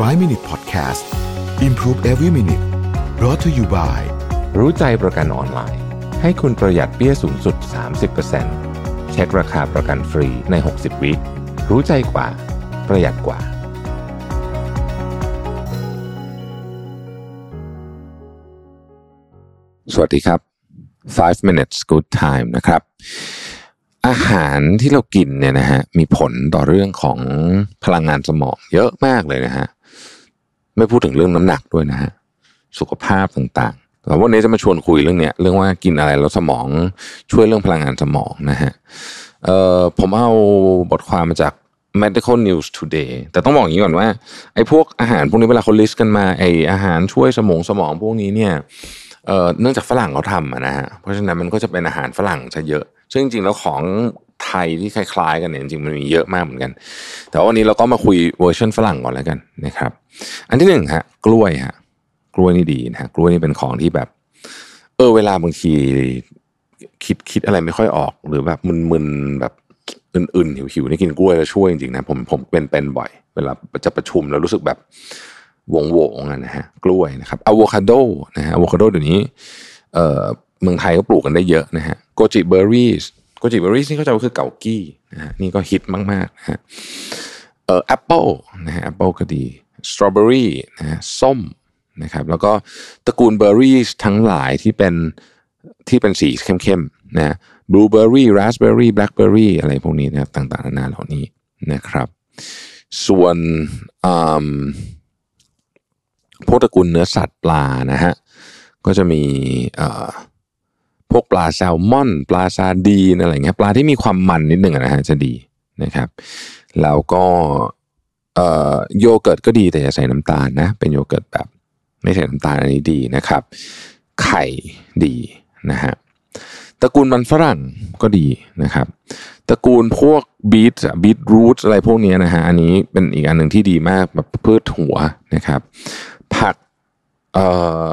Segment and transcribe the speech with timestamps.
[0.00, 1.04] 5 Minute Podcast
[1.62, 2.64] Improve Every Minute
[3.18, 4.00] brought to you by
[4.58, 5.82] รู้ใจประกันออนไลน์
[6.22, 7.56] ให้คุณประหยัดเปี้ยสูงสุด
[8.34, 11.12] 30%เช็คราคาประกันฟรีใน 60 วิ
[11.70, 12.26] รู้ใจกว่า
[12.88, 13.38] ประหยัดกว่า
[19.92, 20.40] สวัสดีครับ
[21.18, 22.82] 5 minutes good time นะครับ
[24.08, 27.18] อาหารที่เรากินเนี่ยนะฮะมีผลต่อเรื่องของ
[27.84, 29.66] พลังงานสมองเยอะมากเลยนะฮะ
[30.76, 32.10] ไม่พูดถึงเรื่องน้ำหนักด้วยนะฮะ
[32.78, 36.66] สุขภาพต่างๆแต่วันนี้จะมาชวนคุยเรื่องเนี้ยเรื่องว่ากินอะไรแล้วสมอง
[37.32, 38.72] ช่วยเรื่องพลังงานสมองนะฮะ
[39.44, 40.30] เอ่อผมเอา
[40.90, 41.52] บทความมาจาก
[42.02, 44.08] medical news today แต่ต้องบอกอย่างนี้ก่อนว่า
[44.54, 48.52] ไอ้พวกอาหารพวกนี้เวลาเขา list กันมาไอ้อาหารช่วยสมองสมองพวกนี้เนี่ย
[49.26, 53.82] เอ่อเนื่องจากฝรั่งเขาทำนะฮะเพราะฉะนั้นมันก็จะเป็นอาหารฝรั่งซะเยอะ ซึ่งจริงๆแล้วของ
[54.44, 56.70] ไทยที่คล้ายๆ กันเนี่ยจริงๆมันมีเยอะมากเหมือนกัน
[57.30, 59.90] แต่ว่าวันนี้เราก็มาคุยเวอร์ชันฝรั่งก่อนแล้วกันนะครับ
[60.48, 61.74] อันที่หนึ่งฮะกล้วยฮะ
[62.36, 64.08] กล้วยนี่ดีนะฮะกล้วยนี่เป็นของที่แบบ
[64.96, 65.72] เออเวลาบางที
[67.04, 68.58] คิดคิดอะไรไม่ค่อยออก หรือแบบ
[68.90, 69.52] มึนๆแบบ
[70.14, 73.52] อื่นๆหิวๆนี่กินกล้วยแล้วช่วยจริงๆนะผมผมเป็นเป็นบ่อย เวลา
[73.84, 74.78] จะประชุมแล้วรู้สึกแบบ
[75.74, 77.92] วงโวงนะฮะกล้วยนะครับอะโวคาโด
[78.36, 79.20] นะฮะอะโวคาโดเดี๋ยวนี้
[79.94, 80.22] เอ่อ
[80.62, 84.82] เมืองไทยก็ปลูกกันได้เยอะนะฮะ goji berry goji berry นี่เขาจะว่าคือเกากี้
[85.12, 86.58] นะฮะนี่ก็ฮิตมากๆนะฮะ
[87.66, 88.24] เอ่อแอปเปิล
[88.66, 89.44] นะฮะแอปเปิลก็ดี
[89.90, 91.38] สตรอเบอรี่นะฮะส้ม
[92.02, 92.52] นะครับแล้วก็
[93.06, 94.94] ตระกูลเบอร์รี่ทั้งหลายที่เป็น
[95.88, 96.28] ที่เป็นสี
[96.62, 97.34] เข้มๆนะ
[97.70, 101.24] บลูเบอร์รี่ราสเบอร์รี่แบล็คเบอร์รี่อะไรพวกนี้นะต่างๆนานาเหล่านี้
[101.72, 102.08] นะครับ
[103.06, 103.36] ส่วน
[104.04, 104.46] อืม
[106.46, 108.14] พวกตระกูลเนื้อสัตว์ปลานะฮะ
[108.86, 109.22] ก็จะมี
[109.80, 110.06] อ่อ
[111.14, 115.34] พวกปลาแซลมอน ปลาซาดีนอะไรเงี้ยปลาที่มีความมันนิดหนึ่งนะฮะจะดี
[115.82, 116.08] นะครับ
[116.82, 117.24] แล้วก็
[119.00, 121.46] โยเกิร์ตก็ดีแต่อย่าใส่น้ำตาลนะ เป็นโยเกิร์ตแบบ
[122.02, 123.42] ไม่ใส่น้ำตาลอันนี้ดีนะครับ
[124.22, 124.44] ไข่
[125.04, 125.14] ดี
[125.70, 125.92] นะฮะ
[126.80, 127.58] ตระกูลมันฝรั่ง
[128.02, 128.26] ก็ดี
[128.62, 128.86] นะครับ
[129.48, 130.22] ตระกูลพวก
[130.52, 134.96] บีทบีทรูทอะไรพวกนี้นะฮะอันนี้เป็นอีกอันหนึ่งที่ดีมากแบบพืชหัว
[135.34, 135.60] นะครับ
[136.36, 136.56] ผัก
[137.34, 137.46] เอ่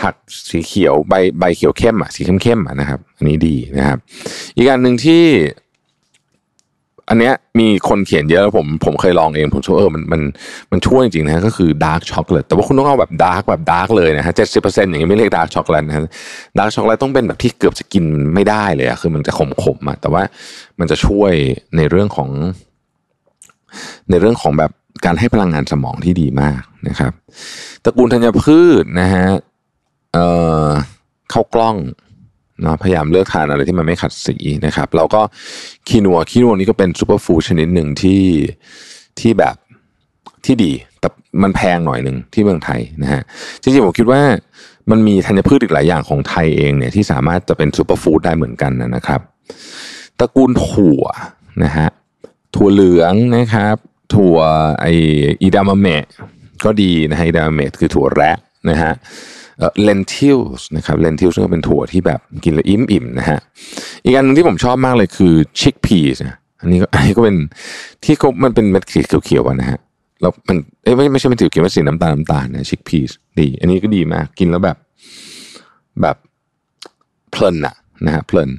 [0.00, 0.14] ผัก
[0.50, 3.98] สีเขียวใบใบเขียวเข้มอะสีเข้มเข้มอะนะครับ อันนี้ดีนะครับ
[4.56, 5.24] อีกอันหนึ่งที่
[7.10, 10.20] อันเนี้ยมีคนเขียนเยอะแล้วผมผมเคยลองเอง ผมชอบเออมันมัน
[10.70, 16.02] มันช่วยจริงๆนะก็คือ dark chocolate แต่ว่าคุณต้องเอาแบบ dark แบบ dark เลยนะฮะเจ็ดสิบเปอร์เซ็นต์อย่างนี้ไม่เรียก dark chocolate นะฮะ
[16.58, 18.04] dark chocolate ต้องเป็นแบบที่เกือบจะกิน
[18.34, 20.22] ไม่ได้เลยอะคือมันจะขมขมๆอะแต่ว่า
[20.78, 21.32] มันจะช่วย
[21.76, 22.30] ในเรื่องของ
[24.10, 24.70] ในเรื่องของแบบ
[25.04, 27.12] การให้พลังงานสมองที่ดีมากนะครับ
[27.84, 29.26] ตระกูลธัญพืชนะฮะ
[30.12, 30.26] เอ่
[30.66, 30.68] อ
[31.32, 31.76] ข้าวกล้อง
[32.62, 34.36] เนาะพยายามเลือกทานอะไรที่มันไม่ขัดสี
[34.66, 35.20] นะครับแล้วก็
[35.88, 38.22] คีนัวคีนัวนี่ก็เป็น superfood ชนิดหนึ่งที่
[39.20, 39.56] ที่แบบ
[40.44, 41.08] ที่ดี แต่
[41.42, 43.22] มันแพงหน่อยหนึ่งที่เมืองไทยนะฮะ
[43.62, 44.22] จริงๆผมคิดว่า
[44.90, 49.20] มันมีธัญพืชอีกหลายอย่างของไทยเองเนี่ยที่สามารถจะเป็นซูเปอร์ฟู้ดได้เหมือนกันนะครับ
[50.18, 51.04] ตระกูลถั่ว
[51.64, 51.88] นะฮะ
[52.56, 53.76] ถั่วเหลืองนะครับ
[54.14, 54.36] ถั่ว
[54.80, 54.86] ไอ
[55.42, 56.04] อีดามะเมะ
[56.64, 58.32] ก็ดีนะฮะอีดามะเมะคือถั่วแระ
[58.70, 58.92] นะฮะ
[59.58, 63.38] เอ่อ lentils นะครับ lentils ซึ่งก็เป็นถั่วที่แบบกินแล้วอิ่มอิ่มนะฮะ
[64.04, 67.36] อีกอันหนึงที่ผมชอบมากเลยคือ chickpeas นะอันนี้ก็อันนี้ก็เป็น
[68.04, 69.78] ที่เขามันเป็นเม็ดสีเขียวๆอะนะฮะ
[70.20, 74.76] แล้วมันเอ้ยไม่ไม่ใช่เป็นสีเขียวมันสีน้ำตาลน้ำตาลนะ chickpeas ดี อันนี้ก็ดีมากกินแล้วแบบ
[76.02, 76.16] แบบ
[77.30, 77.76] เพลินอะ
[78.06, 78.50] นะฮะเพลิน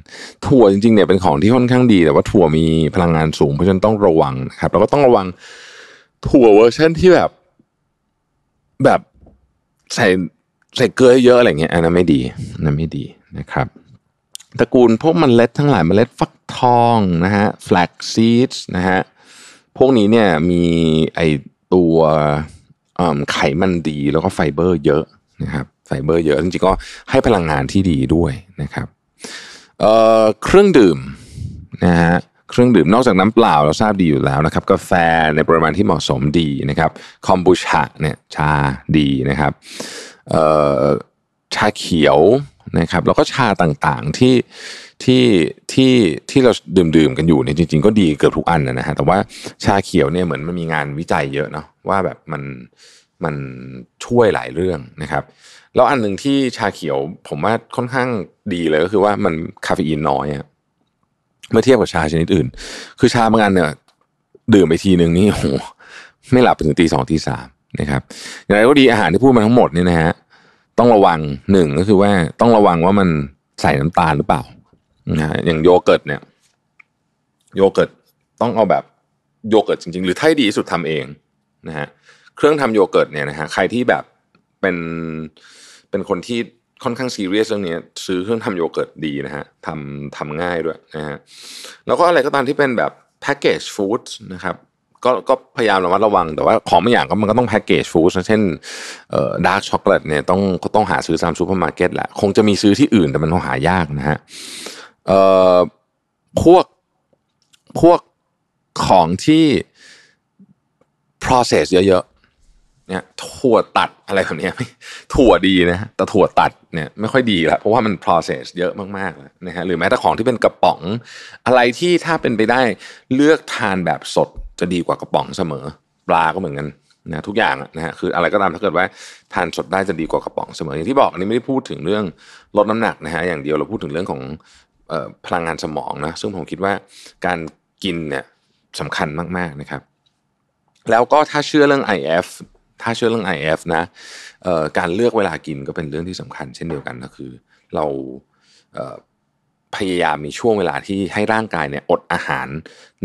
[0.46, 5.26] ถั่วจริงๆเนี่ยเป็นของที่ค่อนข้างดี แต่ว่าถั่วมีพลังงานสูง เพราะฉะนั้นต้องระวังนะครับแล้วก็ต้องระวัง
[6.28, 7.30] ถั่วเวอร์ชันที่แบบ
[8.84, 9.00] แบบ
[9.94, 10.06] ใส่
[10.76, 12.20] ใส่เกลือเยอะอะไรเงี้ยอันนั้นไม่ดี
[12.64, 13.04] นั้นไม่ดี
[13.38, 13.66] นะครับ
[14.58, 19.00] ตระกูลพวกมเมล็ดทั้งหลายมเมล็ดฟักทองนะฮะ flax seeds นะฮะ
[19.78, 20.64] พวกนี้เนี่ยมี
[21.14, 21.20] ไอ
[21.74, 21.96] ตัว
[23.32, 25.04] ไขมันดีแล้วก็ไฟเบอร์เยอะ
[25.42, 26.72] นะครับไฟเบอร์เยอะจริงๆก็
[27.10, 28.32] ให้พลังงานที่ดีด้วย
[28.62, 28.86] นะครับ
[29.80, 30.98] เเครื่องดื่ม
[31.84, 32.14] นะฮะ
[32.50, 34.92] เครื่องดื่มนอกจากน้ำเปล่าเราทราบดีอยู่แล้วนะครับกาแฟ
[35.34, 36.90] ในปริมาณที่เหมาะสมดีนะครับ
[37.26, 38.52] คอมบูชาเนี่ยชา
[38.98, 39.52] ดีนะครับ
[41.54, 42.18] ชาเขียว
[42.78, 44.34] นะครับแล้วก็ชาต่างๆที่
[45.04, 45.24] ที่
[45.72, 45.92] ที่
[46.30, 49.18] ที่เราดื่มดื่มๆกันอยู่เนี่ยจริง ๆ ก็ดีเกือบทุกอันนะฮะแต่ว่า
[49.64, 52.42] ชาเขียวเนี่ยเหมือนมันมีงานวิจัยเยอะเนาะว่าแบบมัน
[53.24, 53.34] มัน
[54.04, 55.22] ช่วยหลายเรื่องนะครับ
[55.74, 56.96] แล้วอันหนึ่งที่ชาเขียว
[57.28, 58.08] ผมว่าค่อนข้าง
[58.54, 59.34] ดีเลยก็คือว่ามัน
[59.66, 60.44] คาเฟอีนน้อยอะ
[61.50, 62.46] เมื่อเทียบกับชาชนิดอื่น
[63.00, 63.70] คือชาบางอันเนี่ย
[64.54, 65.46] ดื่มไปทีหนึ่งนี่โอ้โห
[66.32, 67.46] ไม่หลับไปถึงตีสองตีสาม
[67.78, 68.02] นะครับ
[68.44, 70.12] อย่างไรก็ดีอาหารที่พูดมาทั้งหมดเนี่ยนะฮะ
[70.78, 71.20] ต้องระวัง
[71.52, 73.08] หนึ่งก็คือว่าต้องระวังว่ามัน
[73.60, 74.42] ใส่น้ำตาลหรือเปล่า
[75.18, 76.20] นะฮะอย่างโยเกิร์ตเนี่ย
[77.56, 77.90] โยเกิร์ต
[78.40, 78.84] ต้องเอาแบบ
[79.50, 81.04] โยเกิร์ตจริง ๆ หรือถ้าดีที่สุดทำเอง
[81.68, 81.86] นะฮะ
[82.36, 84.04] เครื่องทำโยเกิร์ตเนี่ยนะฮะใครที่แบบ
[84.60, 84.76] เป็น
[85.90, 86.38] เป็นคนที่
[86.84, 87.76] ค่อนข้างซีเรียสเรื่องนี้
[88.06, 91.16] ซื้อเครื่องทำโยเกิร์ตดีนะฮะทำทำง่ายด้วยนะฮะ
[91.86, 94.02] แล้วก็อะไรก็ตามที่เป็นแบบ packaged food
[94.34, 94.56] นะครับ
[95.04, 98.42] ก็ก็พยายามระมัดระวัง แต่ว่าของบางอย่างก็มันก็ต้อง packaged food เช่น
[99.10, 104.18] เอ่อ dark chocolate เนี่ยต้องก็ต้องหาซื้อตามซูเปอร์มาร์เก็ตแหละ คงจะมีซื้อที่อื่นแต่มันคงหายากนะฮะ
[105.06, 105.20] เอ่
[105.54, 105.56] อ
[106.42, 106.64] พวก
[107.80, 108.00] พวก
[108.86, 109.44] ของที่
[111.24, 112.04] process เยอะ
[112.90, 114.50] เนี่ยถั่วตัดอะไรแบบนี้
[115.14, 120.80] ถั่วดีนะแต่ถั่วตัดเนี่ยไม่ค่อยดีแล้วเพราะว่ามัน process เยอะมากๆแล้วนะฮะหรือแม้แต่ของที่เป็นกระป๋อง
[121.46, 122.60] อะไรที่ถ้าเป็นไปได้
[123.14, 124.28] เลือกทานแบบสด
[124.60, 125.64] จะดีกว่ากระป๋องเสมอ
[126.08, 126.68] ปลาก็เหมือนกัน
[127.10, 128.84] นะทุกอย่างนะฮะคืออะไรก็ตามถ้าเกิดว่า
[129.34, 132.04] ทานสดได้จะดีกว่ากระป๋องเสมออย่างที่บอกอันนี้ไม่ได้พูดถึงเรื่อง
[132.56, 134.22] ลดน้ำหนักนะฮะอย่างเดียวเราพูดถึงเรื่องของ
[134.90, 136.72] ออพลังงานสมองนะซึ่งผมคิดว่า
[137.26, 137.38] การ
[137.84, 138.24] กินเนี่ย
[138.80, 139.08] สำคัญ
[139.38, 139.82] มากๆนะครับ
[140.90, 142.26] แล้วก็ถ้าเชื่อเรื่อง IF
[142.82, 143.82] ถ้าเชื่อเรื่อง IF นะ
[144.44, 147.30] เอ่อการเลือกเวลากินก็เป็นเรื่องที่สำคัญ เช่นเดียวกันก็คือ
[147.74, 147.84] เรา
[149.74, 152.48] เพยายามมีช่วงเวลาที่ให้ร่างกายเนี่ยอดอาหาร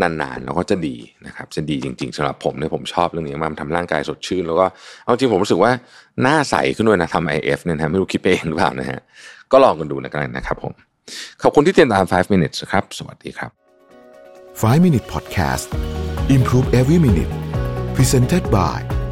[0.01, 0.95] นานๆ แล้วก็จะดี
[1.25, 4.65] นะครับจะดีจริงๆสำหรับผมเนี่ยผมชอบเรื่องนี้มากมันทำร่างกายสดชื่น แล้วก็
[5.03, 5.71] เอาจริงผมรู้สึกว่า
[6.21, 8.99] หน้าใสขึ้นด้วยนะทำ IF เนี่ยนะไม่รู้คิดไปเองหรือเปล่านะฮะ
[9.51, 10.73] ก็ลองกันดูนะครับนะครับผม
[11.41, 13.51] ขอบคุณที่ติดตาม 5 minutes ครับ สวัสดีครับ
[14.61, 15.67] 5 Minute Podcast
[16.35, 17.31] Improve Every Minute
[17.95, 18.79] Presented by